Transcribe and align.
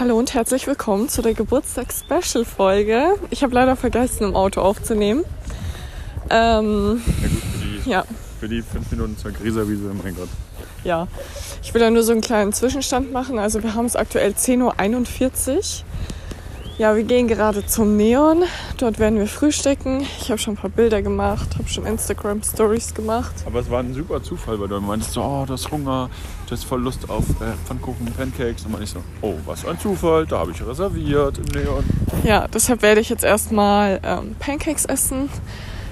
Hallo 0.00 0.18
und 0.18 0.32
herzlich 0.32 0.66
willkommen 0.66 1.10
zu 1.10 1.20
der 1.20 1.34
Geburtstags-Special-Folge. 1.34 3.16
Ich 3.28 3.42
habe 3.42 3.54
leider 3.54 3.76
vergessen, 3.76 4.24
im 4.24 4.34
Auto 4.34 4.62
aufzunehmen. 4.62 5.26
Ähm, 6.30 7.02
Ja 7.20 7.28
gut, 7.28 7.42
für 7.42 7.58
die, 7.58 7.90
ja, 7.90 8.04
für 8.40 8.48
die 8.48 8.62
fünf 8.62 8.90
Minuten 8.92 9.18
zur 9.18 9.32
Griserwiese, 9.32 9.92
mein 10.02 10.16
Gott. 10.16 10.30
ja. 10.84 11.06
Ich 11.62 11.74
will 11.74 11.82
da 11.82 11.90
nur 11.90 12.02
so 12.02 12.12
einen 12.12 12.22
kleinen 12.22 12.54
Zwischenstand 12.54 13.12
machen. 13.12 13.38
Also 13.38 13.62
wir 13.62 13.74
haben 13.74 13.84
es 13.84 13.94
aktuell 13.94 14.30
10.41 14.30 15.50
Uhr. 15.50 15.60
Ja, 16.80 16.96
wir 16.96 17.02
gehen 17.02 17.28
gerade 17.28 17.66
zum 17.66 17.98
Neon. 17.98 18.42
Dort 18.78 18.98
werden 18.98 19.18
wir 19.18 19.26
frühstücken. 19.26 20.00
Ich 20.18 20.30
habe 20.30 20.38
schon 20.38 20.54
ein 20.54 20.56
paar 20.56 20.70
Bilder 20.70 21.02
gemacht, 21.02 21.58
habe 21.58 21.68
schon 21.68 21.84
Instagram-Stories 21.84 22.94
gemacht. 22.94 23.34
Aber 23.44 23.60
es 23.60 23.70
war 23.70 23.80
ein 23.80 23.92
super 23.92 24.22
Zufall, 24.22 24.58
weil 24.58 24.68
du 24.68 24.80
meintest 24.80 25.12
so, 25.12 25.20
oh, 25.20 25.44
du 25.46 25.52
hast 25.52 25.70
Hunger, 25.70 26.08
du 26.46 26.52
hast 26.52 26.64
voll 26.64 26.80
Lust 26.80 27.10
auf 27.10 27.28
äh, 27.42 27.52
Pfannkuchen, 27.66 28.06
Pancakes. 28.16 28.64
Und 28.64 28.72
meinte 28.72 28.84
ich 28.84 28.90
so, 28.92 29.00
oh, 29.20 29.34
was 29.44 29.60
für 29.60 29.68
ein 29.68 29.78
Zufall, 29.78 30.24
da 30.24 30.38
habe 30.38 30.52
ich 30.52 30.66
reserviert 30.66 31.36
im 31.36 31.44
Neon. 31.60 31.84
Ja, 32.24 32.48
deshalb 32.48 32.80
werde 32.80 33.02
ich 33.02 33.10
jetzt 33.10 33.24
erstmal 33.24 34.00
ähm, 34.02 34.34
Pancakes 34.38 34.86
essen. 34.86 35.28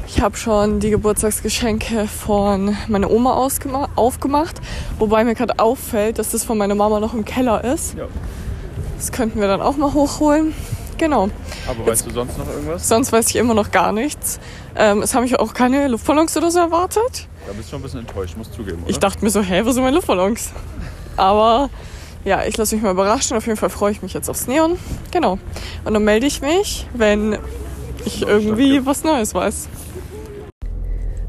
Ich 0.06 0.22
habe 0.22 0.38
schon 0.38 0.80
die 0.80 0.88
Geburtstagsgeschenke 0.88 2.06
von 2.06 2.74
meiner 2.88 3.10
Oma 3.10 3.34
aufgemacht, 3.34 4.58
wobei 4.98 5.24
mir 5.24 5.34
gerade 5.34 5.58
auffällt, 5.58 6.18
dass 6.18 6.30
das 6.30 6.44
von 6.44 6.56
meiner 6.56 6.74
Mama 6.74 6.98
noch 6.98 7.12
im 7.12 7.26
Keller 7.26 7.62
ist. 7.62 7.94
Ja. 7.98 8.06
Das 8.96 9.12
könnten 9.12 9.38
wir 9.38 9.48
dann 9.48 9.60
auch 9.60 9.76
mal 9.76 9.92
hochholen. 9.92 10.54
Genau. 10.98 11.30
Aber 11.68 11.86
weißt 11.86 12.06
du 12.06 12.10
sonst 12.10 12.36
noch 12.36 12.48
irgendwas? 12.48 12.88
Sonst 12.88 13.12
weiß 13.12 13.30
ich 13.30 13.36
immer 13.36 13.54
noch 13.54 13.70
gar 13.70 13.92
nichts. 13.92 14.40
Ähm, 14.76 15.02
es 15.02 15.14
haben 15.14 15.22
mich 15.22 15.38
auch 15.38 15.54
keine 15.54 15.88
Luftballons 15.88 16.36
oder 16.36 16.50
so 16.50 16.58
erwartet. 16.58 17.28
Da 17.46 17.52
bist 17.52 17.68
du 17.68 17.70
schon 17.70 17.78
ein 17.78 17.82
bisschen 17.82 18.00
enttäuscht, 18.00 18.36
musst 18.36 18.52
zugeben, 18.52 18.82
oder? 18.82 18.90
Ich 18.90 18.98
dachte 18.98 19.24
mir 19.24 19.30
so, 19.30 19.40
hä, 19.40 19.62
wo 19.64 19.70
sind 19.70 19.82
meine 19.82 19.96
Luftballons? 19.96 20.50
Aber 21.16 21.70
ja, 22.24 22.44
ich 22.44 22.56
lasse 22.56 22.74
mich 22.74 22.82
mal 22.82 22.90
überraschen. 22.90 23.36
Auf 23.36 23.46
jeden 23.46 23.56
Fall 23.56 23.70
freue 23.70 23.92
ich 23.92 24.02
mich 24.02 24.12
jetzt 24.12 24.28
aufs 24.28 24.46
Neon. 24.46 24.78
Genau. 25.10 25.38
Und 25.84 25.94
dann 25.94 26.04
melde 26.04 26.26
ich 26.26 26.42
mich, 26.42 26.86
wenn 26.94 27.38
ich 28.04 28.22
irgendwie 28.22 28.84
was 28.84 29.04
Neues 29.04 29.34
weiß. 29.34 29.68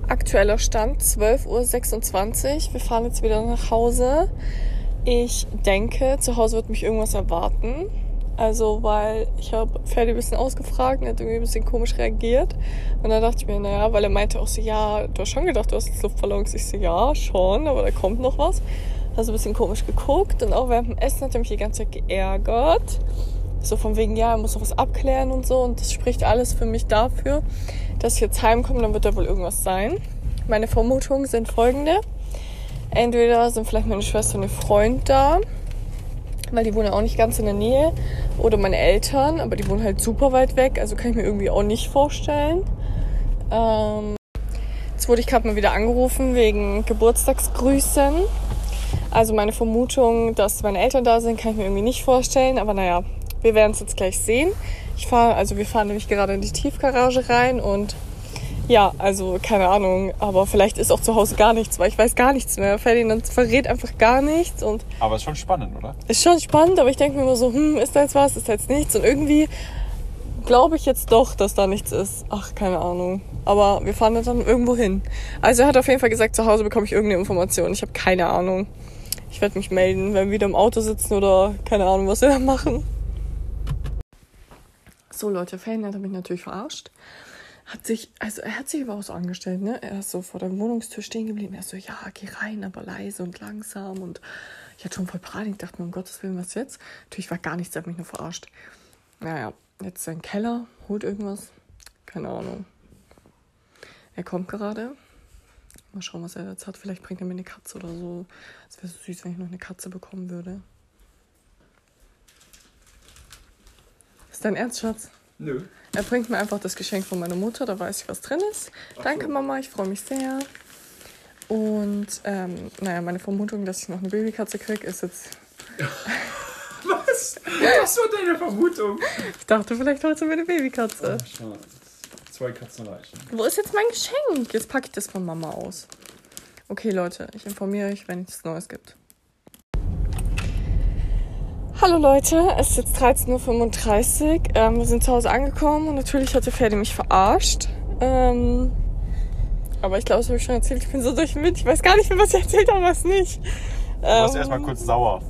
Aktueller 0.08 0.58
Stand 0.58 1.02
12.26 1.02 1.46
Uhr. 1.48 2.74
Wir 2.74 2.80
fahren 2.80 3.06
jetzt 3.06 3.22
wieder 3.22 3.42
nach 3.46 3.70
Hause. 3.70 4.30
Ich 5.06 5.48
denke, 5.66 6.18
zu 6.20 6.36
Hause 6.36 6.58
wird 6.58 6.70
mich 6.70 6.84
irgendwas 6.84 7.14
erwarten. 7.14 7.86
Also, 8.40 8.82
weil 8.82 9.28
ich 9.38 9.52
habe 9.52 9.82
Ferdi 9.84 10.12
ein 10.12 10.16
bisschen 10.16 10.38
ausgefragt 10.38 11.02
und 11.02 11.08
er 11.08 11.10
hat 11.12 11.20
irgendwie 11.20 11.36
ein 11.36 11.42
bisschen 11.42 11.66
komisch 11.66 11.98
reagiert. 11.98 12.56
Und 13.04 13.10
dann 13.10 13.22
dachte 13.22 13.40
ich 13.40 13.48
mir, 13.48 13.60
naja, 13.60 13.92
weil 13.92 14.06
er 14.06 14.10
meinte 14.10 14.40
auch 14.40 14.48
so, 14.48 14.62
ja, 14.62 15.08
du 15.08 15.22
hast 15.22 15.30
schon 15.30 15.46
gedacht, 15.46 15.70
du 15.74 15.76
hast 15.76 15.90
jetzt 15.90 16.02
Luftballons. 16.02 16.54
Ich 16.54 16.66
so, 16.66 16.78
ja, 16.78 17.14
schon, 17.16 17.68
aber 17.68 17.84
da 17.84 17.92
kommt 17.92 18.22
noch 18.22 18.38
was. 18.38 18.62
Hat 19.18 19.26
so 19.26 19.32
ein 19.32 19.34
bisschen 19.34 19.54
komisch 19.54 19.86
geguckt 19.86 20.42
und 20.42 20.54
auch 20.54 20.70
während 20.70 20.88
dem 20.88 20.98
Essen 21.00 21.26
hat 21.26 21.36
er 21.36 21.40
mich 21.40 21.50
die 21.50 21.58
ganze 21.58 21.84
Zeit 21.84 21.92
geärgert. 21.92 23.02
So 23.62 23.76
von 23.76 23.98
wegen, 23.98 24.16
ja, 24.16 24.32
er 24.32 24.38
muss 24.38 24.56
noch 24.56 24.62
was 24.62 24.72
abklären 24.72 25.32
und 25.32 25.46
so. 25.46 25.58
Und 25.58 25.82
das 25.82 25.92
spricht 25.92 26.24
alles 26.24 26.54
für 26.54 26.66
mich 26.66 26.86
dafür, 26.86 27.44
dass 28.00 28.16
ich 28.16 28.22
jetzt 28.22 28.42
heimkomme, 28.42 28.82
dann 28.82 28.94
wird 28.94 29.04
da 29.04 29.18
wohl 29.18 29.26
irgendwas 29.26 29.66
sein. 29.66 29.98
Meine 30.48 30.68
Vermutungen 30.68 31.26
sind 31.26 31.52
folgende. 31.52 32.00
Entweder 32.90 33.52
sind 33.52 33.68
vielleicht 33.68 33.88
meine 33.88 34.02
Schwester 34.02 34.38
und 34.38 34.44
ihr 34.44 34.50
Freund 34.50 35.10
da, 35.10 35.42
weil 36.52 36.64
die 36.64 36.74
wohnen 36.74 36.88
ja 36.88 36.94
auch 36.94 37.02
nicht 37.02 37.18
ganz 37.18 37.40
in 37.40 37.46
der 37.46 37.54
Nähe. 37.54 37.94
Oder 38.38 38.58
meine 38.58 38.78
Eltern, 38.78 39.40
aber 39.40 39.56
die 39.56 39.68
wohnen 39.68 39.84
halt 39.84 40.02
super 40.02 40.32
weit 40.32 40.56
weg, 40.56 40.80
also 40.80 40.96
kann 40.96 41.12
ich 41.12 41.18
mir 41.18 41.24
irgendwie 41.24 41.50
auch 41.50 41.64
nicht 41.64 41.90
vorstellen. 41.90 42.64
Ähm, 43.52 44.16
jetzt 44.94 45.10
wurde 45.10 45.22
ich 45.22 45.28
gerade 45.28 45.48
mal 45.48 45.56
wieder 45.56 45.74
angerufen 45.74 46.36
wegen 46.36 46.86
Geburtstagsgrüßen. 46.86 48.14
Also 49.12 49.34
meine 49.34 49.52
Vermutung, 49.52 50.36
dass 50.36 50.62
meine 50.62 50.80
Eltern 50.80 51.04
da 51.04 51.20
sind, 51.22 51.40
kann 51.40 51.52
ich 51.52 51.58
mir 51.58 51.64
irgendwie 51.64 51.82
nicht 51.82 52.04
vorstellen. 52.04 52.60
Aber 52.60 52.74
naja, 52.74 53.04
wir 53.42 53.56
werden 53.56 53.72
es 53.72 53.80
jetzt 53.80 53.98
gleich 53.98 54.20
sehen. 54.20 54.52
Ich 54.98 55.08
fahre, 55.08 55.36
also 55.36 55.58
wir 55.58 55.66
fahren 55.66 55.88
nämlich 55.88 56.08
gerade 56.08 56.34
in 56.34 56.42
die 56.42 56.52
Tiefgarage 56.52 57.30
rein 57.30 57.60
und 57.60 57.96
ja, 58.70 58.94
also 59.00 59.40
keine 59.42 59.68
Ahnung, 59.68 60.14
aber 60.20 60.46
vielleicht 60.46 60.78
ist 60.78 60.92
auch 60.92 61.02
zu 61.02 61.16
Hause 61.16 61.36
gar 61.36 61.54
nichts, 61.54 61.80
weil 61.80 61.90
ich 61.90 61.98
weiß 61.98 62.14
gar 62.16 62.34
nichts 62.34 62.58
mehr. 62.58 62.78
Ferdinand 62.78 63.28
verrät 63.28 63.68
einfach 63.68 63.98
gar 63.98 64.22
nichts 64.22 64.62
und 64.64 64.86
Aber 65.00 65.16
ist 65.16 65.24
schon 65.24 65.36
spannend, 65.36 65.76
oder? 65.76 65.96
ist 66.08 66.24
schon 66.24 66.40
spannend, 66.40 66.80
aber 66.80 66.90
ich 66.90 66.96
denke 66.98 67.18
mir 67.18 67.24
immer 67.24 67.36
so, 67.36 67.52
hm, 67.52 67.78
ist 67.78 67.96
da 67.96 68.04
jetzt 68.04 68.14
was, 68.16 68.38
ist 68.38 68.48
da 68.48 68.54
jetzt 68.54 68.70
nichts 68.70 68.96
und 68.96 69.04
irgendwie 69.04 69.50
glaube 70.46 70.76
ich 70.76 70.86
jetzt 70.86 71.12
doch, 71.12 71.34
dass 71.36 71.56
da 71.56 71.68
nichts 71.68 71.92
ist. 71.92 72.26
Ach, 72.30 72.54
keine 72.56 72.80
Ahnung. 72.80 73.22
Aber 73.44 73.82
wir 73.84 73.94
fahren 73.94 74.14
dann 74.24 74.46
irgendwo 74.46 74.76
hin. 74.76 75.02
Also 75.42 75.64
er 75.64 75.68
hat 75.68 75.78
auf 75.78 75.88
jeden 75.88 76.00
Fall 76.00 76.10
gesagt, 76.10 76.36
zu 76.36 76.46
Hause 76.46 76.64
bekomme 76.64 76.86
ich 76.86 76.92
irgendeine 76.92 77.20
Information. 77.20 77.74
Ich 77.74 77.82
habe 77.82 77.92
keine 77.92 78.28
Ahnung. 78.28 78.68
Ich 79.32 79.42
werde 79.42 79.58
mich 79.58 79.72
melden, 79.72 80.14
wenn 80.14 80.28
wir 80.28 80.34
wieder 80.34 80.46
im 80.46 80.56
Auto 80.56 80.82
sitzen 80.82 81.16
oder 81.16 81.56
keine 81.66 81.86
Ahnung, 81.86 82.08
was 82.08 82.22
wir 82.22 82.30
da 82.30 82.40
machen. 82.40 82.84
So 85.12 85.30
Leute, 85.30 85.58
Ferdinand 85.58 85.96
hat 85.96 86.02
mich 86.02 86.12
natürlich 86.12 86.44
verarscht. 86.44 86.92
Hat 87.70 87.86
sich, 87.86 88.12
also 88.18 88.42
er 88.42 88.58
hat 88.58 88.68
sich 88.68 88.82
überhaupt 88.82 89.06
so 89.06 89.14
angestellt, 89.14 89.62
ne? 89.62 89.80
Er 89.84 90.00
ist 90.00 90.10
so 90.10 90.24
vor 90.24 90.40
der 90.40 90.50
Wohnungstür 90.58 91.04
stehen 91.04 91.28
geblieben. 91.28 91.54
Er 91.54 91.60
ist 91.60 91.70
so, 91.70 91.78
ja, 91.78 91.96
geh 92.16 92.28
rein, 92.28 92.64
aber 92.64 92.82
leise 92.82 93.22
und 93.22 93.40
langsam. 93.40 94.00
Und 94.00 94.22
ich 94.80 94.86
hatte 94.86 94.96
schon 94.96 95.06
voll 95.06 95.20
Panik, 95.20 95.60
dachte 95.60 95.80
mir, 95.80 95.86
um 95.86 95.92
Gottes 95.92 96.24
Willen, 96.24 96.36
was 96.36 96.56
jetzt? 96.56 96.80
Natürlich 97.06 97.30
war 97.30 97.38
gar 97.38 97.56
nichts, 97.58 97.76
er 97.76 97.84
hat 97.84 97.88
mich 97.88 97.98
nur 97.98 98.08
verarscht. 98.08 98.48
Naja, 99.20 99.54
jetzt 99.84 100.04
sein 100.04 100.24
Keller, 100.24 100.66
holt 100.88 101.04
irgendwas. 101.04 101.52
Keine 102.08 102.30
Ahnung. 102.30 102.66
Er 104.16 104.24
kommt 104.24 104.48
gerade. 104.48 104.96
Mal 105.94 106.02
schauen, 106.02 106.24
was 106.24 106.36
er 106.36 106.50
jetzt 106.50 106.66
hat. 106.66 106.76
Vielleicht 106.76 107.04
bringt 107.04 107.22
er 107.22 107.28
mir 107.28 107.34
eine 107.34 107.44
Katze 107.44 107.78
oder 107.78 107.94
so. 107.94 108.26
Es 108.68 108.78
wäre 108.78 108.88
so 108.88 108.98
süß, 108.98 109.26
wenn 109.26 109.34
ich 109.34 109.38
noch 109.38 109.48
eine 109.48 109.60
Katze 109.60 109.90
bekommen 109.90 110.32
würde. 110.32 110.62
Ist 114.32 114.44
dein 114.44 114.56
Ernst, 114.56 114.80
Schatz? 114.80 115.12
Nö. 115.38 115.62
Er 115.94 116.04
bringt 116.04 116.30
mir 116.30 116.38
einfach 116.38 116.60
das 116.60 116.76
Geschenk 116.76 117.06
von 117.06 117.20
meiner 117.20 117.36
Mutter, 117.36 117.66
da 117.66 117.78
weiß 117.80 118.02
ich, 118.02 118.10
was 118.10 118.22
drin 118.22 118.40
ist. 118.52 118.72
Danke, 119.04 119.28
Mama, 119.28 119.60
ich 119.60 119.70
freue 119.70 119.88
mich 119.88 120.02
sehr. 120.02 120.40
Und 121.48 122.08
ähm, 122.26 122.70
naja, 122.80 123.02
meine 123.02 123.20
Vermutung, 123.20 123.66
dass 123.66 123.82
ich 123.82 123.90
noch 123.90 123.98
eine 123.98 124.10
Babykatze 124.10 124.60
kriege, 124.60 124.86
ist 124.86 125.02
jetzt. 125.02 125.30
Was? 126.84 127.36
Was 127.82 127.98
war 127.98 128.06
deine 128.16 128.38
Vermutung? 128.38 129.00
Ich 129.38 129.46
dachte, 129.46 129.76
vielleicht 129.76 130.04
holst 130.04 130.22
du 130.22 130.26
mir 130.26 130.34
eine 130.34 130.46
Babykatze. 130.46 131.18
Schade. 131.26 131.60
Zwei 132.32 132.52
Katzen 132.52 132.88
reichen. 132.88 133.20
Wo 133.32 133.44
ist 133.44 133.58
jetzt 133.58 133.74
mein 133.74 133.84
Geschenk? 133.90 134.54
Jetzt 134.54 134.70
packe 134.70 134.86
ich 134.86 134.92
das 134.92 135.08
von 135.08 135.26
Mama 135.26 135.50
aus. 135.50 135.88
Okay, 136.70 136.92
Leute, 136.92 137.28
ich 137.34 137.46
informiere 137.46 137.90
euch, 137.90 138.08
wenn 138.08 138.26
es 138.30 138.44
Neues 138.44 138.70
gibt. 138.70 138.96
Hallo 141.82 141.98
Leute, 141.98 142.56
es 142.58 142.72
ist 142.72 142.78
jetzt 142.78 143.02
13.35 143.02 143.30
Uhr. 143.30 144.40
Ähm, 144.54 144.78
wir 144.80 144.86
sind 144.86 145.02
zu 145.02 145.14
Hause 145.14 145.32
angekommen 145.32 145.88
und 145.88 145.96
natürlich 145.96 146.36
hatte 146.36 146.52
Ferdi 146.52 146.76
mich 146.76 146.94
verarscht. 146.94 147.70
Ähm, 148.02 148.70
aber 149.82 149.98
ich 149.98 150.04
glaube, 150.04 150.20
das 150.20 150.28
habe 150.28 150.36
ich 150.36 150.44
schon 150.44 150.56
erzählt. 150.56 150.84
Ich 150.84 150.92
bin 150.92 151.02
so 151.02 151.16
durch 151.16 151.34
den 151.34 151.44
Wind. 151.44 151.58
Ich 151.58 151.66
weiß 151.66 151.82
gar 151.82 151.96
nicht 151.96 152.10
mehr, 152.10 152.20
was 152.20 152.34
ich 152.34 152.42
erzählt 152.42 152.70
habe, 152.70 152.82
was 152.84 153.06
nicht. 153.06 153.40
Du 154.02 154.08
warst 154.08 154.36
Ähm, 154.36 154.40
erstmal 154.40 154.62
kurz 154.62 154.84
sauer. 154.84 155.22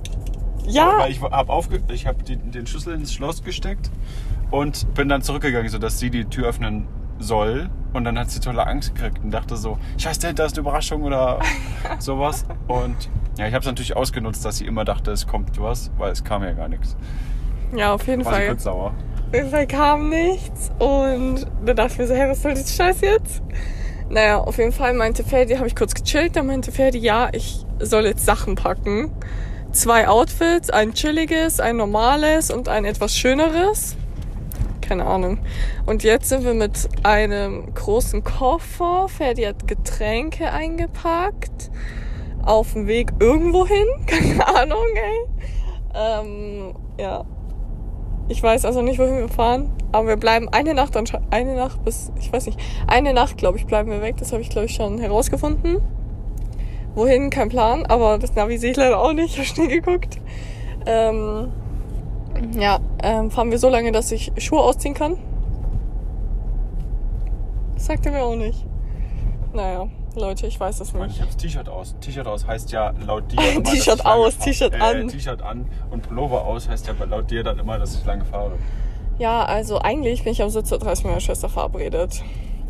Ja, 0.65 0.97
Weil 0.97 1.11
ich 1.11 1.21
habe 1.21 1.53
hab 1.53 2.25
den 2.25 2.65
Schlüssel 2.65 2.95
ins 2.95 3.13
Schloss 3.13 3.43
gesteckt 3.43 3.91
und 4.49 4.91
bin 4.95 5.07
dann 5.07 5.21
zurückgegangen, 5.21 5.69
sodass 5.69 5.99
sie 5.99 6.09
die 6.09 6.25
Tür 6.25 6.47
öffnen 6.47 6.87
soll. 7.19 7.69
Und 7.93 8.03
dann 8.03 8.19
hat 8.19 8.29
sie 8.29 8.39
tolle 8.39 8.65
Angst 8.67 8.93
gekriegt 8.93 9.19
und 9.23 9.31
dachte 9.31 9.57
so, 9.57 9.77
scheiße, 9.97 10.19
dahinter 10.21 10.45
ist 10.45 10.53
eine 10.53 10.61
Überraschung 10.61 11.03
oder 11.03 11.39
sowas. 11.99 12.45
Und 12.67 13.09
ja, 13.37 13.47
ich 13.47 13.53
habe 13.53 13.61
es 13.61 13.65
natürlich 13.65 13.95
ausgenutzt, 13.95 14.45
dass 14.45 14.57
sie 14.57 14.65
immer 14.65 14.85
dachte, 14.85 15.11
es 15.11 15.25
kommt 15.25 15.59
was, 15.59 15.91
weil 15.97 16.11
es 16.11 16.23
kam 16.23 16.43
ja 16.43 16.51
gar 16.53 16.67
nichts. 16.67 16.95
ja, 17.75 17.93
auf 17.93 18.05
jeden 18.07 18.23
War 18.25 18.33
Fall. 18.33 18.47
kurz 18.47 18.63
sauer. 18.63 18.93
Auf 19.27 19.33
jeden 19.35 19.49
Fall 19.49 19.67
kam 19.67 20.09
nichts 20.09 20.71
und 20.79 21.45
dann 21.65 21.75
dachte 21.75 21.93
ich 21.93 21.99
mir 21.99 22.07
so, 22.07 22.15
hey, 22.15 22.29
was 22.29 22.41
soll 22.41 22.53
das 22.53 22.75
Scheiß 22.75 23.01
jetzt? 23.01 23.41
Naja, 24.09 24.39
auf 24.39 24.57
jeden 24.57 24.71
Fall 24.71 24.93
meinte 24.95 25.23
Ferdi, 25.23 25.55
habe 25.55 25.67
ich 25.67 25.75
kurz 25.75 25.93
gechillt, 25.93 26.35
dann 26.35 26.47
meinte 26.47 26.71
Ferdi, 26.71 26.97
ja, 26.97 27.29
ich 27.31 27.63
soll 27.79 28.05
jetzt 28.05 28.25
Sachen 28.25 28.55
packen. 28.55 29.11
Zwei 29.71 30.07
Outfits, 30.07 30.71
ein 30.71 30.93
chilliges, 30.95 31.59
ein 31.59 31.77
normales 31.77 32.49
und 32.49 32.67
ein 32.69 32.85
etwas 32.85 33.15
schöneres. 33.15 33.95
Keine 34.89 35.05
Ahnung. 35.05 35.37
Und 35.85 36.01
jetzt 36.01 36.29
sind 36.29 36.43
wir 36.43 36.55
mit 36.55 36.89
einem 37.03 37.71
großen 37.75 38.23
Koffer. 38.23 39.07
Ferdi 39.07 39.43
hat 39.43 39.67
Getränke 39.67 40.51
eingepackt. 40.51 41.69
Auf 42.43 42.73
dem 42.73 42.87
Weg 42.87 43.11
irgendwo 43.19 43.67
hin. 43.67 43.85
Keine 44.07 44.47
Ahnung, 44.47 44.85
ey. 44.95 45.29
Ähm, 45.93 46.73
ja. 46.99 47.23
Ich 48.29 48.41
weiß 48.41 48.65
also 48.65 48.81
nicht, 48.81 48.97
wohin 48.97 49.17
wir 49.17 49.29
fahren, 49.29 49.71
aber 49.91 50.07
wir 50.07 50.17
bleiben 50.17 50.49
eine 50.49 50.73
Nacht, 50.73 50.95
eine 51.29 51.55
Nacht 51.55 51.83
bis, 51.83 52.11
ich 52.19 52.33
weiß 52.33 52.47
nicht, 52.47 52.59
eine 52.87 53.13
Nacht, 53.13 53.37
glaube 53.37 53.59
ich, 53.59 53.67
bleiben 53.67 53.91
wir 53.91 54.01
weg. 54.01 54.17
Das 54.17 54.31
habe 54.31 54.41
ich, 54.41 54.49
glaube 54.49 54.65
ich, 54.65 54.73
schon 54.73 54.97
herausgefunden. 54.97 55.77
Wohin, 56.95 57.29
kein 57.29 57.49
Plan, 57.49 57.85
aber 57.85 58.17
das 58.17 58.33
Navi 58.33 58.57
sehe 58.57 58.71
ich 58.71 58.77
leider 58.77 58.99
auch 58.99 59.13
nicht. 59.13 59.37
Ich 59.37 59.37
habe 59.37 59.47
schnell 59.47 59.67
geguckt. 59.67 60.19
Ähm, 60.87 61.51
ja, 62.59 62.79
ähm, 63.03 63.31
fahren 63.31 63.51
wir 63.51 63.57
so 63.59 63.69
lange, 63.69 63.91
dass 63.91 64.11
ich 64.11 64.31
Schuhe 64.37 64.61
ausziehen 64.61 64.93
kann. 64.93 65.17
Das 67.75 67.85
sagt 67.85 68.05
er 68.05 68.11
mir 68.11 68.23
auch 68.23 68.35
nicht. 68.35 68.65
Naja, 69.53 69.87
Leute, 70.15 70.47
ich 70.47 70.59
weiß 70.59 70.81
es 70.81 70.93
nicht. 70.93 71.11
ich 71.11 71.21
habe 71.21 71.27
das 71.27 71.37
T-Shirt 71.37 71.69
aus. 71.69 71.95
T-Shirt 72.01 72.27
aus 72.27 72.45
heißt 72.45 72.71
ja 72.71 72.93
laut 73.05 73.31
dir 73.31 73.51
immer, 73.55 73.63
T-Shirt 73.63 74.05
aus. 74.05 74.37
T-Shirt 74.37 74.73
äh, 74.73 74.77
an. 74.77 75.07
T-Shirt 75.07 75.41
an 75.41 75.65
und 75.89 76.03
Pullover 76.03 76.45
aus 76.45 76.67
heißt 76.67 76.87
ja 76.87 76.93
laut 77.05 77.31
dir 77.31 77.43
dann 77.43 77.57
immer, 77.59 77.79
dass 77.79 77.95
ich 77.95 78.05
lange 78.05 78.25
fahre. 78.25 78.53
Ja, 79.17 79.43
also 79.45 79.79
eigentlich 79.79 80.23
bin 80.23 80.31
ich 80.33 80.41
am 80.41 80.49
17.30 80.49 80.73
Uhr 80.73 80.87
mit 80.87 81.03
meiner 81.05 81.19
Schwester 81.19 81.49
verabredet. 81.49 82.23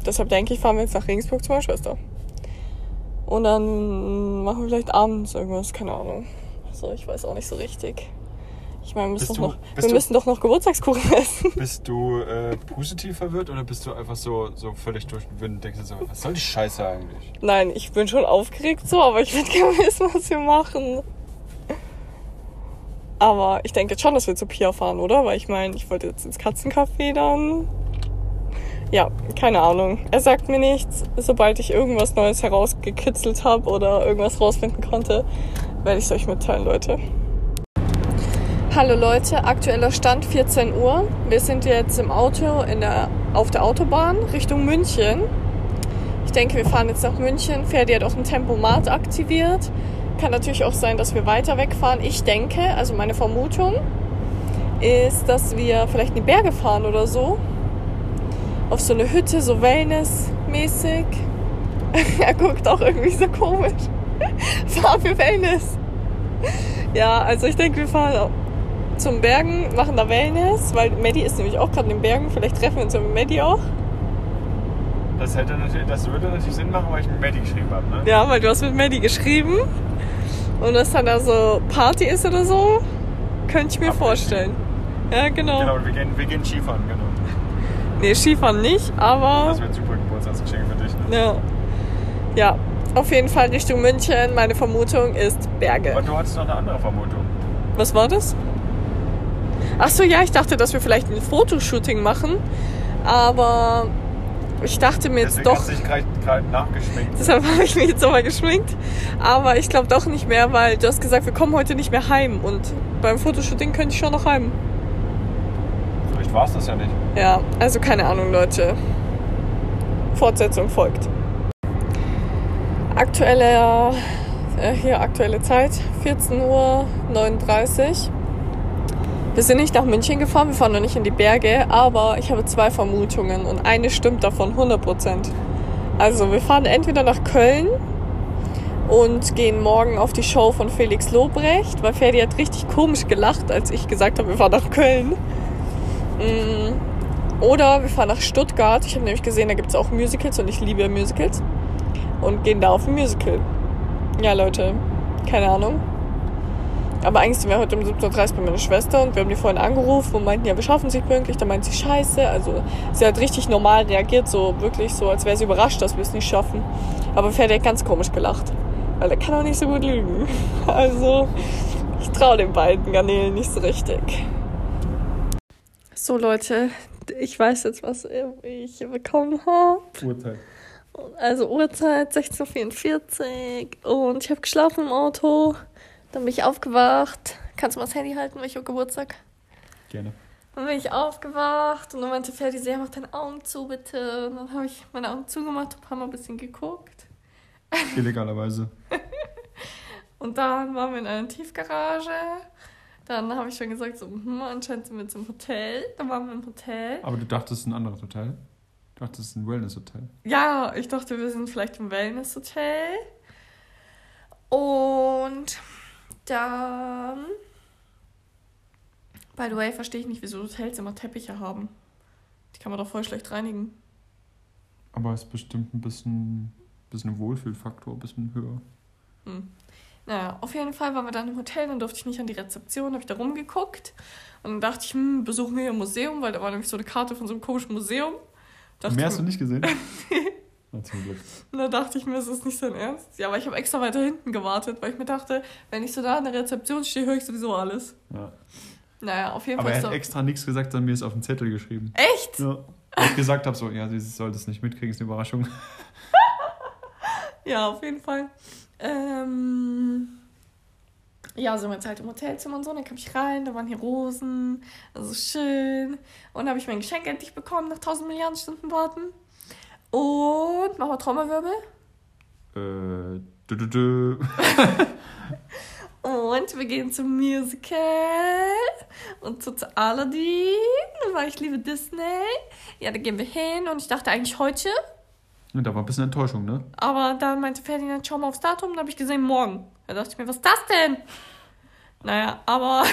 Deshalb 0.05 0.29
denke 0.29 0.53
ich, 0.53 0.59
fahren 0.59 0.77
wir 0.77 0.83
jetzt 0.83 0.93
nach 0.93 1.07
Regensburg 1.07 1.43
zu 1.43 1.49
meiner 1.51 1.61
Schwester. 1.61 1.97
Und 3.25 3.43
dann 3.43 4.43
machen 4.43 4.61
wir 4.61 4.69
vielleicht 4.69 4.93
abends 4.93 5.35
irgendwas, 5.35 5.73
keine 5.73 5.93
Ahnung. 5.93 6.25
Also 6.67 6.91
ich 6.93 7.07
weiß 7.07 7.25
auch 7.25 7.35
nicht 7.35 7.47
so 7.47 7.55
richtig. 7.55 8.09
Ich 8.89 8.95
meine, 8.95 9.09
wir 9.09 9.13
müssen, 9.13 9.27
Bist 9.27 9.30
doch 9.30 9.36
du- 9.36 9.51
noch, 9.51 9.57
wir 9.75 9.88
du- 9.88 9.94
müssen 9.94 10.13
doch 10.15 10.25
noch 10.25 10.39
Geburtstagskuchen 10.39 11.13
essen. 11.13 11.51
Bist 11.56 11.88
du 11.88 12.21
äh, 12.21 12.57
positiv 12.57 13.18
verwirrt 13.19 13.51
oder 13.51 13.63
bist 13.63 13.86
du 13.86 13.94
einfach 13.94 14.15
so, 14.15 14.50
so 14.56 14.74
völlig 14.74 15.06
durch 15.06 15.25
den 15.27 15.39
Wind 15.39 15.56
und 15.57 15.63
denkst 15.63 15.80
so, 15.83 15.94
was 16.09 16.21
soll 16.24 16.33
die 16.33 16.39
Scheiße 16.39 16.88
eigentlich? 16.88 17.33
Nein, 17.39 17.71
ich 17.75 17.91
bin 17.91 18.07
schon 18.07 18.25
aufgeregt 18.25 18.88
so, 18.89 19.00
aber 19.00 19.21
ich 19.21 19.31
würde 19.36 19.47
gerne 19.51 19.77
wissen, 19.77 20.07
was 20.12 20.27
wir 20.31 20.39
machen. 20.39 21.03
Aber 23.19 23.59
ich 23.63 23.74
denke 23.74 23.94
jetzt 23.94 24.01
schon, 24.01 24.15
dass 24.15 24.25
wir 24.25 24.36
zu 24.36 24.47
Pia 24.47 24.71
fahren, 24.71 25.00
oder? 25.00 25.24
Weil 25.24 25.38
ich 25.38 25.47
meine, 25.47 25.75
ich 25.75 25.88
wollte 25.92 26.07
jetzt 26.07 26.25
ins 26.25 26.39
Katzencafé 26.39 27.13
dann. 27.13 27.68
Ja, 28.92 29.12
keine 29.39 29.62
Ahnung. 29.62 30.00
Er 30.09 30.19
sagt 30.19 30.50
mir 30.50 30.57
nichts. 30.57 31.03
Sobald 31.18 31.59
ich 31.59 31.71
irgendwas 31.71 32.15
Neues 32.15 32.42
herausgekitzelt 32.42 33.44
habe 33.44 33.69
oder 33.69 34.03
irgendwas 34.03 34.42
rausfinden 34.42 34.81
konnte, 34.81 35.25
werde 35.83 36.00
ich 36.00 36.06
es 36.06 36.12
euch 36.12 36.25
mitteilen, 36.25 36.65
Leute. 36.65 36.97
Hallo 38.75 38.94
Leute, 38.94 39.45
aktueller 39.45 39.92
Stand 39.92 40.24
14 40.24 40.75
Uhr. 40.75 41.07
Wir 41.27 41.39
sind 41.39 41.66
jetzt 41.66 41.98
im 41.98 42.12
Auto 42.12 42.62
in 42.62 42.81
der, 42.81 43.10
auf 43.33 43.50
der 43.50 43.63
Autobahn 43.63 44.18
Richtung 44.31 44.63
München. 44.63 45.21
Ich 46.25 46.33
denke, 46.33 46.56
wir 46.56 46.66
fahren 46.66 46.88
jetzt 46.88 47.01
nach 47.01 47.18
München. 47.18 47.66
Ferdi 47.66 47.94
hat 47.94 48.04
auch 48.04 48.16
ein 48.16 48.24
Tempomat 48.24 48.88
aktiviert. 48.88 49.71
Kann 50.21 50.30
natürlich 50.30 50.63
auch 50.66 50.74
sein, 50.74 50.98
dass 50.98 51.16
wir 51.16 51.25
weiter 51.25 51.57
wegfahren. 51.57 52.00
Ich 52.04 52.24
denke, 52.24 52.62
also 52.62 52.94
meine 52.94 53.16
Vermutung 53.16 53.74
ist, 54.81 55.27
dass 55.27 55.57
wir 55.57 55.88
vielleicht 55.88 56.10
in 56.10 56.18
die 56.18 56.31
Berge 56.31 56.51
fahren 56.51 56.86
oder 56.86 57.07
so. 57.07 57.39
Auf 58.69 58.81
so 58.81 58.94
eine 58.94 59.12
Hütte, 59.12 59.42
so 59.42 59.63
Wellness-mäßig. 59.63 61.06
er 62.19 62.33
guckt 62.36 62.68
auch 62.68 62.81
irgendwie 62.81 63.10
so 63.10 63.27
komisch. 63.30 63.74
Fahr 64.68 65.00
für 65.00 65.18
Wellness. 65.18 65.75
Ja, 66.94 67.24
also 67.24 67.48
ich 67.48 67.56
denke, 67.56 67.80
wir 67.80 67.88
fahren 67.88 68.30
zum 68.99 69.21
Bergen, 69.21 69.67
machen 69.75 69.95
da 69.95 70.07
Wellness, 70.09 70.73
weil 70.75 70.91
Maddie 70.91 71.21
ist 71.21 71.37
nämlich 71.37 71.57
auch 71.57 71.71
gerade 71.71 71.89
in 71.89 71.95
den 71.97 72.01
Bergen. 72.01 72.29
Vielleicht 72.29 72.59
treffen 72.59 72.77
wir 72.77 72.83
uns 72.83 72.93
ja 72.93 72.99
mit 72.99 73.13
Maddie 73.13 73.41
auch. 73.41 73.59
Das, 75.17 75.35
hätte 75.35 75.53
natürlich, 75.57 75.87
das 75.87 76.07
würde 76.09 76.27
natürlich 76.27 76.55
Sinn 76.55 76.71
machen, 76.71 76.87
weil 76.91 77.01
ich 77.01 77.07
mit 77.07 77.19
Maddie 77.19 77.39
geschrieben 77.41 77.67
habe, 77.71 77.85
ne? 77.89 78.01
Ja, 78.09 78.27
weil 78.29 78.39
du 78.39 78.47
hast 78.47 78.61
mit 78.61 78.75
Maddie 78.75 78.99
geschrieben 79.01 79.57
und 80.61 80.73
dass 80.73 80.91
dann 80.91 81.05
da 81.05 81.19
so 81.19 81.61
Party 81.73 82.05
ist 82.05 82.25
oder 82.25 82.45
so, 82.45 82.79
könnte 83.47 83.67
ich 83.73 83.79
mir 83.79 83.87
Ablesen. 83.87 83.99
vorstellen. 84.05 84.51
Ja, 85.11 85.27
genau. 85.29 85.59
Genau, 85.59 85.75
wir 85.83 85.91
gehen, 85.91 86.09
wir 86.15 86.25
gehen 86.25 86.45
Skifahren, 86.45 86.81
genau. 86.87 87.03
Nee, 88.01 88.13
Skifahren 88.15 88.61
nicht, 88.61 88.93
aber 88.95 89.49
Das 89.49 89.61
wird 89.61 89.73
super 89.75 89.93
Geburtstagsgeschenk 89.93 90.63
für 90.69 90.83
dich, 90.83 90.93
ne? 91.09 91.17
ja. 91.17 91.35
Ja, 92.35 92.55
auf 92.95 93.11
jeden 93.11 93.27
Fall 93.27 93.49
Richtung 93.49 93.81
München. 93.81 94.33
Meine 94.35 94.53
Vermutung 94.55 95.15
ist 95.15 95.49
Berge. 95.59 95.91
Aber 95.93 96.01
du 96.03 96.15
hattest 96.15 96.37
noch 96.37 96.43
eine 96.43 96.55
andere 96.55 96.79
Vermutung. 96.79 97.25
Was 97.75 97.93
war 97.95 98.07
das? 98.07 98.35
Ach 99.79 99.87
so, 99.89 100.03
ja, 100.03 100.21
ich 100.21 100.31
dachte, 100.31 100.57
dass 100.57 100.73
wir 100.73 100.81
vielleicht 100.81 101.09
ein 101.09 101.21
Fotoshooting 101.21 102.03
machen, 102.03 102.37
aber 103.05 103.87
ich 104.61 104.77
dachte 104.77 105.09
mir 105.09 105.21
jetzt 105.21 105.37
Deswegen 105.37 105.43
doch, 105.45 105.59
hast 105.59 105.69
dich 105.69 105.83
gerade 105.83 106.03
gerade 106.25 106.45
nachgeschminkt. 106.47 107.17
deshalb 107.17 107.45
habe 107.45 107.63
ich 107.63 107.75
mich 107.75 107.87
jetzt 107.87 108.01
nochmal 108.01 108.23
geschminkt, 108.23 108.75
aber 109.23 109.57
ich 109.57 109.69
glaube 109.69 109.87
doch 109.87 110.05
nicht 110.05 110.27
mehr, 110.27 110.51
weil 110.51 110.75
du 110.75 110.85
hast 110.85 110.99
gesagt, 110.99 111.25
wir 111.25 111.33
kommen 111.33 111.53
heute 111.55 111.75
nicht 111.75 111.91
mehr 111.91 112.09
heim 112.09 112.41
und 112.43 112.59
beim 113.01 113.17
Fotoshooting 113.17 113.71
könnte 113.71 113.93
ich 113.93 113.99
schon 113.99 114.11
noch 114.11 114.25
heim. 114.25 114.51
Vielleicht 116.11 116.33
war 116.33 116.43
es 116.43 116.53
das 116.53 116.67
ja 116.67 116.75
nicht. 116.75 116.89
Ja, 117.15 117.39
also 117.59 117.79
keine 117.79 118.05
Ahnung, 118.05 118.33
Leute. 118.33 118.75
Fortsetzung 120.15 120.67
folgt. 120.67 121.07
Aktuelle, 122.95 123.93
äh, 124.61 124.73
hier 124.73 124.99
aktuelle 124.99 125.41
Zeit, 125.41 125.71
14.39 126.03 126.41
Uhr. 126.41 128.19
Wir 129.39 129.44
sind 129.45 129.56
nicht 129.56 129.74
nach 129.74 129.86
München 129.86 130.19
gefahren, 130.19 130.50
wir 130.50 130.53
fahren 130.53 130.74
noch 130.74 130.81
nicht 130.81 130.97
in 130.97 131.06
die 131.06 131.12
Berge, 131.12 131.65
aber 131.69 132.18
ich 132.19 132.30
habe 132.30 132.44
zwei 132.44 132.69
Vermutungen 132.69 133.45
und 133.45 133.65
eine 133.65 133.89
stimmt 133.89 134.21
davon 134.21 134.53
100%. 134.57 135.30
Also 135.97 136.30
wir 136.33 136.41
fahren 136.41 136.65
entweder 136.65 137.03
nach 137.03 137.24
Köln 137.24 137.69
und 138.89 139.38
gehen 139.38 139.63
morgen 139.63 139.97
auf 139.97 140.12
die 140.12 140.24
Show 140.24 140.51
von 140.51 140.68
Felix 140.68 141.13
Lobrecht, 141.13 141.81
weil 141.81 141.94
Ferdi 141.94 142.19
hat 142.19 142.38
richtig 142.38 142.68
komisch 142.68 143.07
gelacht, 143.07 143.50
als 143.50 143.71
ich 143.71 143.88
gesagt 143.88 144.19
habe, 144.19 144.27
wir 144.27 144.36
fahren 144.36 144.51
nach 144.51 144.69
Köln. 144.71 145.12
Mm, 146.18 147.42
Oder 147.42 147.81
wir 147.81 147.88
fahren 147.88 148.09
nach 148.09 148.19
Stuttgart. 148.19 148.85
Ich 148.85 148.95
habe 148.95 149.06
nämlich 149.06 149.24
gesehen, 149.24 149.47
da 149.47 149.53
gibt 149.53 149.69
es 149.69 149.75
auch 149.75 149.89
Musicals 149.89 150.38
und 150.39 150.50
ich 150.50 150.59
liebe 150.59 150.89
Musicals. 150.89 151.42
Und 152.19 152.44
gehen 152.44 152.59
da 152.59 152.71
auf 152.71 152.89
ein 152.89 152.94
Musical. 152.94 153.39
Ja, 154.21 154.33
Leute, 154.33 154.74
keine 155.31 155.47
Ahnung. 155.47 155.80
Aber 157.03 157.21
eigentlich 157.21 157.37
sind 157.39 157.49
wir 157.49 157.57
heute 157.57 157.77
um 157.77 157.83
17.30 157.83 158.31
Uhr 158.31 158.37
bei 158.37 158.41
meiner 158.43 158.57
Schwester 158.57 159.01
und 159.01 159.15
wir 159.15 159.21
haben 159.21 159.29
die 159.29 159.35
vorhin 159.35 159.57
angerufen 159.57 160.15
und 160.15 160.25
meinten, 160.25 160.45
ja, 160.45 160.55
wir 160.55 160.63
schaffen 160.63 160.89
sich 160.89 161.05
pünktlich. 161.07 161.37
Da 161.37 161.45
meint 161.45 161.63
sie, 161.63 161.71
scheiße. 161.71 162.27
Also 162.27 162.61
sie 162.91 163.05
hat 163.05 163.17
richtig 163.19 163.47
normal 163.47 163.85
reagiert, 163.85 164.27
so 164.27 164.59
wirklich 164.59 164.93
so, 164.93 165.09
als 165.09 165.23
wäre 165.23 165.37
sie 165.37 165.45
überrascht, 165.45 165.81
dass 165.81 165.95
wir 165.95 166.01
es 166.01 166.11
nicht 166.11 166.27
schaffen. 166.27 166.61
Aber 167.15 167.31
Ferdi 167.31 167.55
hat 167.55 167.63
ganz 167.63 167.85
komisch 167.85 168.11
gelacht. 168.11 168.51
Weil 168.99 169.11
er 169.11 169.17
kann 169.17 169.33
auch 169.33 169.43
nicht 169.43 169.57
so 169.57 169.67
gut 169.67 169.83
lügen. 169.83 170.27
Also 170.67 171.27
ich 172.01 172.09
traue 172.09 172.37
den 172.37 172.53
beiden 172.53 172.91
Garnelen 172.91 173.33
nicht 173.33 173.51
so 173.51 173.59
richtig. 173.61 173.99
So 175.95 176.17
Leute, 176.17 176.69
ich 177.19 177.39
weiß 177.39 177.63
jetzt, 177.63 177.81
was 177.81 178.07
ich 178.43 178.79
bekommen 178.79 179.39
habe. 179.45 179.81
Uhrzeit. 180.03 180.37
Also 181.17 181.49
Uhrzeit 181.49 182.13
16.44 182.13 183.85
Uhr 183.85 184.09
und 184.09 184.23
ich 184.23 184.29
habe 184.29 184.41
geschlafen 184.41 184.85
im 184.85 184.91
Auto. 184.91 185.55
Dann 186.11 186.23
bin 186.23 186.29
ich 186.29 186.44
aufgewacht. 186.44 187.38
Kannst 187.56 187.75
du 187.75 187.79
mal 187.79 187.85
das 187.85 187.95
Handy 187.95 188.13
halten, 188.13 188.39
welcher 188.41 188.61
Geburtstag? 188.61 189.15
Gerne. 189.89 190.13
Dann 190.56 190.65
bin 190.65 190.77
ich 190.77 190.91
aufgewacht 190.91 191.94
und 191.94 192.01
dann 192.01 192.09
meinte 192.09 192.31
Ferdi, 192.31 192.57
sehr, 192.57 192.77
mach 192.77 192.89
deine 192.89 193.13
Augen 193.13 193.44
zu, 193.44 193.67
bitte. 193.67 194.27
Und 194.29 194.35
dann 194.35 194.53
habe 194.53 194.65
ich 194.65 194.85
meine 194.91 195.11
Augen 195.11 195.27
zugemacht, 195.27 195.77
habe 195.85 195.95
mal 195.97 196.06
ein 196.06 196.09
bisschen 196.09 196.38
geguckt. 196.38 197.07
Illegalerweise. 197.95 198.69
Und 200.17 200.38
dann 200.38 200.75
waren 200.75 200.91
wir 200.91 201.00
in 201.00 201.07
einer 201.07 201.27
Tiefgarage. 201.27 202.09
Dann 203.06 203.33
habe 203.33 203.50
ich 203.50 203.56
schon 203.56 203.69
gesagt, 203.69 203.97
so, 203.97 204.07
hm, 204.07 204.41
anscheinend 204.41 204.88
sind 204.88 204.97
wir 204.97 205.03
jetzt 205.03 205.15
im 205.15 205.27
Hotel. 205.27 205.83
Dann 205.97 206.09
waren 206.09 206.28
wir 206.28 206.33
im 206.33 206.45
Hotel. 206.45 206.99
Aber 207.04 207.18
du 207.18 207.25
dachtest 207.25 207.66
ein 207.66 207.73
anderes 207.73 208.01
Hotel? 208.01 208.37
Du 208.95 209.06
dachtest 209.06 209.37
ein 209.37 209.47
Wellness-Hotel. 209.47 210.09
Ja, 210.25 210.73
ich 210.75 210.89
dachte, 210.89 211.18
wir 211.18 211.31
sind 211.31 211.49
vielleicht 211.49 211.80
im 211.80 211.89
Wellness-Hotel. 211.89 212.97
Und 214.49 215.57
dann. 216.30 217.26
By 219.36 219.48
the 219.50 219.56
way, 219.56 219.71
verstehe 219.71 220.02
ich 220.02 220.07
nicht, 220.07 220.21
wieso 220.21 220.44
Hotels 220.44 220.78
immer 220.80 220.94
Teppiche 220.94 221.40
haben. 221.40 221.69
Die 222.56 222.59
kann 222.59 222.71
man 222.71 222.80
doch 222.80 222.88
voll 222.88 223.04
schlecht 223.04 223.31
reinigen. 223.31 223.74
Aber 224.92 225.14
es 225.14 225.24
ist 225.24 225.31
bestimmt 225.31 225.74
ein 225.74 225.81
bisschen, 225.81 226.52
bisschen 226.90 227.18
Wohlfühlfaktor, 227.18 227.94
ein 227.94 228.00
bisschen 228.00 228.31
höher. 228.33 228.62
Hm. 229.26 229.48
Naja, 230.06 230.38
auf 230.42 230.56
jeden 230.56 230.74
Fall 230.74 230.95
waren 230.95 231.06
wir 231.06 231.12
dann 231.12 231.28
im 231.28 231.38
Hotel, 231.38 231.68
dann 231.68 231.80
durfte 231.80 232.00
ich 232.00 232.06
nicht 232.06 232.19
an 232.19 232.26
die 232.26 232.33
Rezeption, 232.33 232.94
habe 232.94 233.00
ich 233.00 233.06
da 233.06 233.16
rumgeguckt. 233.16 233.94
Und 234.42 234.52
dann 234.52 234.62
dachte 234.62 234.86
ich, 234.86 234.94
hm, 234.94 235.24
besuchen 235.24 235.56
wir 235.56 235.64
hier 235.64 235.71
ein 235.71 235.78
Museum, 235.78 236.21
weil 236.21 236.31
da 236.31 236.42
war 236.42 236.50
nämlich 236.50 236.68
so 236.68 236.78
eine 236.78 236.83
Karte 236.83 237.16
von 237.16 237.28
so 237.28 237.33
einem 237.33 237.42
komischen 237.42 237.74
Museum. 237.74 238.16
Dachte 238.80 238.95
Mehr 238.95 239.06
hast 239.06 239.19
du 239.19 239.24
nicht 239.24 239.38
gesehen? 239.38 239.66
Na, 240.71 240.83
zum 240.83 241.04
Glück. 241.04 241.18
Und 241.52 241.59
da 241.59 241.68
dachte 241.68 241.97
ich 241.97 242.06
mir, 242.06 242.18
es 242.18 242.28
ist 242.28 242.45
nicht 242.45 242.57
sein 242.59 242.76
Ernst. 242.76 243.18
Ja, 243.18 243.28
aber 243.28 243.38
ich 243.38 243.45
habe 243.45 243.56
extra 243.56 243.81
weiter 243.81 244.04
hinten 244.04 244.31
gewartet, 244.31 244.78
weil 244.81 244.92
ich 244.92 244.97
mir 244.99 245.06
dachte, 245.06 245.42
wenn 245.71 245.83
ich 245.83 245.94
so 245.94 246.02
da 246.02 246.18
an 246.18 246.26
der 246.26 246.33
Rezeption 246.33 246.83
stehe, 246.83 247.06
höre 247.06 247.16
ich 247.16 247.26
sowieso 247.26 247.56
alles. 247.56 247.95
Ja. 248.14 248.31
Naja, 249.02 249.31
auf 249.31 249.47
jeden 249.47 249.59
Aber 249.59 249.69
Fall. 249.69 249.78
er 249.78 249.80
ist 249.80 249.88
hat 249.88 249.94
extra 249.94 250.21
nichts 250.21 250.45
gesagt, 250.45 250.71
sondern 250.71 250.85
mir 250.85 250.92
ist 250.94 251.02
auf 251.04 251.14
den 251.14 251.23
Zettel 251.23 251.49
geschrieben. 251.49 251.92
Echt? 251.95 252.40
Ja. 252.40 252.59
Weil 252.95 253.06
ich 253.06 253.16
gesagt 253.16 253.47
habe, 253.47 253.56
so, 253.56 253.69
ja, 253.69 253.88
sie 253.88 253.99
soll 253.99 254.31
das 254.31 254.45
nicht 254.47 254.61
mitkriegen, 254.61 254.90
ist 254.90 254.99
eine 254.99 255.07
Überraschung. 255.07 255.47
Ja, 257.45 257.68
auf 257.68 257.81
jeden 257.81 257.99
Fall. 257.99 258.30
Ähm, 258.78 260.07
ja, 261.35 261.57
sind 261.57 261.69
wir 261.69 261.76
jetzt 261.76 261.88
halt 261.88 261.99
im 261.99 262.07
Hotelzimmer 262.07 262.57
und 262.57 262.64
so. 262.64 262.73
Dann 262.73 262.83
kam 262.83 262.97
ich 262.97 263.16
rein, 263.16 263.44
da 263.44 263.56
waren 263.56 263.66
hier 263.66 263.80
Rosen, 263.80 264.64
also 264.94 265.14
schön. 265.16 265.94
Und 265.94 265.99
dann 266.35 266.49
habe 266.49 266.59
ich 266.59 266.68
mein 266.68 266.80
Geschenk 266.80 267.07
endlich 267.07 267.33
bekommen 267.33 267.69
nach 267.69 267.78
1000 267.78 268.07
Milliarden 268.07 268.38
Stunden 268.38 268.69
warten. 268.69 269.02
Und 269.91 270.77
machen 270.77 270.91
wir 270.91 270.97
Trommelwirbel. 270.97 271.51
Äh, 272.55 273.21
du, 273.47 273.55
du, 273.55 273.67
du. 273.67 274.19
Und 276.01 276.57
wir 276.57 276.65
gehen 276.65 276.91
zum 276.91 277.17
Musical 277.17 277.75
und 279.19 279.43
zu, 279.43 279.51
zu 279.51 279.77
Aladdin, 279.77 280.55
weil 281.13 281.27
ich 281.27 281.39
liebe 281.41 281.59
Disney. 281.59 281.99
Ja, 282.79 282.91
da 282.91 282.97
gehen 282.97 283.17
wir 283.17 283.25
hin 283.25 283.67
und 283.69 283.81
ich 283.81 283.87
dachte 283.89 284.09
eigentlich 284.09 284.39
heute, 284.39 284.69
Und 285.53 285.65
da 285.65 285.75
war 285.75 285.83
ein 285.83 285.85
bisschen 285.85 286.05
Enttäuschung, 286.05 286.45
ne? 286.45 286.63
Aber 286.77 287.15
dann 287.19 287.41
meinte 287.41 287.61
Ferdinand, 287.61 288.07
schau 288.07 288.17
mal 288.17 288.29
aufs 288.29 288.39
Datum. 288.39 288.69
Dann 288.69 288.79
habe 288.79 288.89
ich 288.89 288.95
gesehen, 288.95 289.21
morgen. 289.21 289.67
Da 289.87 289.93
dachte 289.93 290.11
ich 290.11 290.17
mir, 290.17 290.27
was 290.27 290.37
ist 290.37 290.45
das 290.45 290.65
denn? 290.69 290.97
Naja, 292.03 292.41
aber 292.45 292.85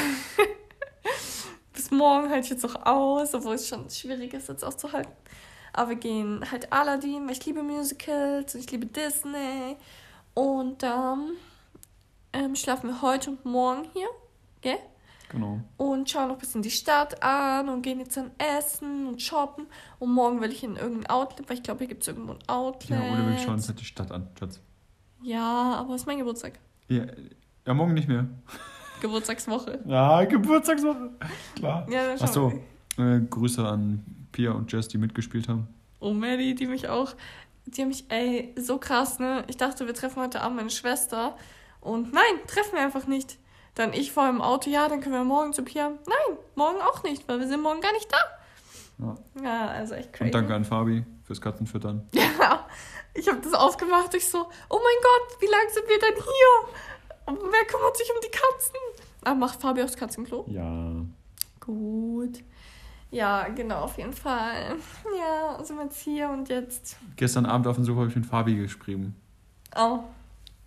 bis 1.72 1.90
morgen 1.92 2.28
halte 2.28 2.44
ich 2.46 2.50
jetzt 2.50 2.64
noch 2.64 2.84
aus, 2.84 3.34
obwohl 3.34 3.54
es 3.54 3.68
schon 3.68 3.88
schwierig 3.88 4.34
ist, 4.34 4.48
jetzt 4.48 4.64
auszuhalten. 4.64 5.12
Aber 5.76 5.90
wir 5.90 5.96
gehen 5.96 6.44
halt 6.50 6.72
Aladdin, 6.72 7.26
weil 7.26 7.32
ich 7.32 7.44
liebe 7.44 7.62
Musicals 7.62 8.54
und 8.54 8.60
ich 8.60 8.70
liebe 8.72 8.86
Disney. 8.86 9.76
Und 10.32 10.82
dann 10.82 11.32
ähm, 12.32 12.56
schlafen 12.56 12.88
wir 12.88 13.02
heute 13.02 13.30
und 13.30 13.44
morgen 13.44 13.84
hier, 13.92 14.08
gell? 14.62 14.78
Genau. 15.28 15.60
Und 15.76 16.08
schauen 16.08 16.28
noch 16.28 16.36
ein 16.36 16.40
bisschen 16.40 16.62
die 16.62 16.70
Stadt 16.70 17.22
an 17.22 17.68
und 17.68 17.82
gehen 17.82 17.98
jetzt 17.98 18.16
dann 18.16 18.30
essen 18.38 19.06
und 19.06 19.20
shoppen. 19.20 19.66
Und 19.98 20.12
morgen 20.12 20.40
will 20.40 20.50
ich 20.50 20.64
in 20.64 20.76
irgendein 20.76 21.10
Outlet, 21.10 21.48
weil 21.48 21.56
ich 21.56 21.62
glaube, 21.62 21.80
hier 21.80 21.88
gibt 21.88 22.02
es 22.02 22.08
irgendwo 22.08 22.32
ein 22.32 22.48
Outlet. 22.48 22.98
Ja, 22.98 23.12
oder 23.12 23.28
wir 23.28 23.38
schauen 23.38 23.54
uns 23.54 23.68
halt 23.68 23.80
die 23.80 23.84
Stadt 23.84 24.10
an, 24.12 24.28
Schatz. 24.38 24.60
Ja, 25.22 25.74
aber 25.74 25.94
es 25.94 26.02
ist 26.02 26.06
mein 26.06 26.18
Geburtstag. 26.18 26.58
Ja, 26.88 27.04
ja 27.66 27.74
morgen 27.74 27.94
nicht 27.94 28.08
mehr. 28.08 28.26
Geburtstagswoche. 29.02 29.80
Ja, 29.84 30.24
Geburtstagswoche. 30.24 31.10
Klar. 31.54 31.86
Ja, 31.90 32.02
wir. 32.96 33.14
äh, 33.16 33.20
Grüße 33.20 33.66
an 33.66 34.25
Pia 34.36 34.52
und 34.52 34.70
Jess, 34.70 34.86
die 34.88 34.98
mitgespielt 34.98 35.48
haben. 35.48 35.66
Oh, 35.98 36.12
Maddie, 36.12 36.54
die 36.54 36.66
mich 36.66 36.90
auch. 36.90 37.14
Die 37.64 37.80
haben 37.80 37.88
mich, 37.88 38.04
ey, 38.10 38.54
so 38.58 38.76
krass, 38.76 39.18
ne? 39.18 39.44
Ich 39.48 39.56
dachte, 39.56 39.86
wir 39.86 39.94
treffen 39.94 40.20
heute 40.22 40.42
Abend 40.42 40.58
meine 40.58 40.68
Schwester. 40.68 41.38
Und 41.80 42.12
nein, 42.12 42.22
treffen 42.46 42.74
wir 42.74 42.82
einfach 42.82 43.06
nicht. 43.06 43.38
Dann 43.74 43.94
ich 43.94 44.12
vor 44.12 44.28
im 44.28 44.42
Auto, 44.42 44.68
ja, 44.68 44.88
dann 44.88 45.00
können 45.00 45.14
wir 45.14 45.24
morgen 45.24 45.54
zu 45.54 45.62
Pia. 45.62 45.88
Nein, 45.88 46.36
morgen 46.54 46.82
auch 46.82 47.02
nicht, 47.02 47.26
weil 47.26 47.40
wir 47.40 47.48
sind 47.48 47.62
morgen 47.62 47.80
gar 47.80 47.92
nicht 47.94 48.12
da. 48.12 48.18
Ja. 48.98 49.42
Ja, 49.42 49.66
also 49.68 49.94
echt 49.94 50.12
crazy. 50.12 50.24
Und 50.24 50.34
danke 50.34 50.54
an 50.54 50.66
Fabi 50.66 51.06
fürs 51.24 51.40
Katzenfüttern. 51.40 52.06
Ja, 52.14 52.66
ich 53.14 53.26
habe 53.28 53.40
das 53.40 53.54
aufgemacht. 53.54 54.14
Ich 54.14 54.28
so, 54.28 54.38
oh 54.68 54.78
mein 54.78 55.02
Gott, 55.02 55.40
wie 55.40 55.46
lange 55.46 55.70
sind 55.70 55.88
wir 55.88 55.98
denn 55.98 56.14
hier? 56.14 57.24
Und 57.24 57.38
wer 57.50 57.64
kümmert 57.64 57.96
sich 57.96 58.10
um 58.14 58.20
die 58.22 58.30
Katzen? 58.30 58.76
Ah, 59.24 59.34
macht 59.34 59.62
Fabi 59.62 59.82
aufs 59.82 59.96
Katzenklo? 59.96 60.44
Ja. 60.48 60.92
Gut. 61.58 62.42
Ja, 63.16 63.48
genau, 63.48 63.80
auf 63.84 63.96
jeden 63.96 64.12
Fall. 64.12 64.76
Ja, 65.18 65.64
sind 65.64 65.76
wir 65.76 65.84
jetzt 65.84 66.00
hier 66.00 66.28
und 66.28 66.50
jetzt. 66.50 66.98
Gestern 67.16 67.46
Abend 67.46 67.66
auf 67.66 67.76
dem 67.76 67.84
Sofa 67.84 68.00
habe 68.00 68.10
ich 68.10 68.16
mit 68.16 68.26
Fabi 68.26 68.56
geschrieben, 68.56 69.16
Oh, 69.74 70.00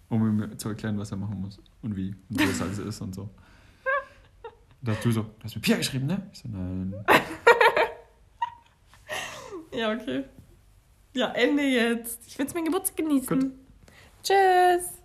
um 0.09 0.41
ihm 0.41 0.57
zu 0.57 0.69
erklären, 0.69 0.97
was 0.97 1.11
er 1.11 1.17
machen 1.17 1.39
muss 1.39 1.59
und 1.83 1.95
wie 1.95 2.15
und 2.29 2.39
wie 2.39 2.47
das 2.47 2.59
alles 2.61 2.79
ist 2.79 3.01
und 3.01 3.13
so. 3.13 3.29
Da 4.81 4.93
hast 4.93 5.05
du 5.05 5.11
so, 5.11 5.21
du 5.23 5.43
hast 5.43 5.55
mit 5.55 5.63
Pia 5.63 5.77
geschrieben, 5.77 6.07
ne? 6.07 6.23
Ich 6.31 6.39
so, 6.39 6.47
nein. 6.47 6.95
ja, 9.73 9.91
okay. 9.91 10.23
Ja, 11.13 11.31
Ende 11.33 11.63
jetzt. 11.63 12.25
Ich 12.25 12.39
will 12.39 12.45
jetzt 12.45 12.55
meinen 12.55 12.65
Geburtstag 12.65 12.95
genießen. 12.95 13.39
Gut. 13.39 13.51
Tschüss. 14.23 14.98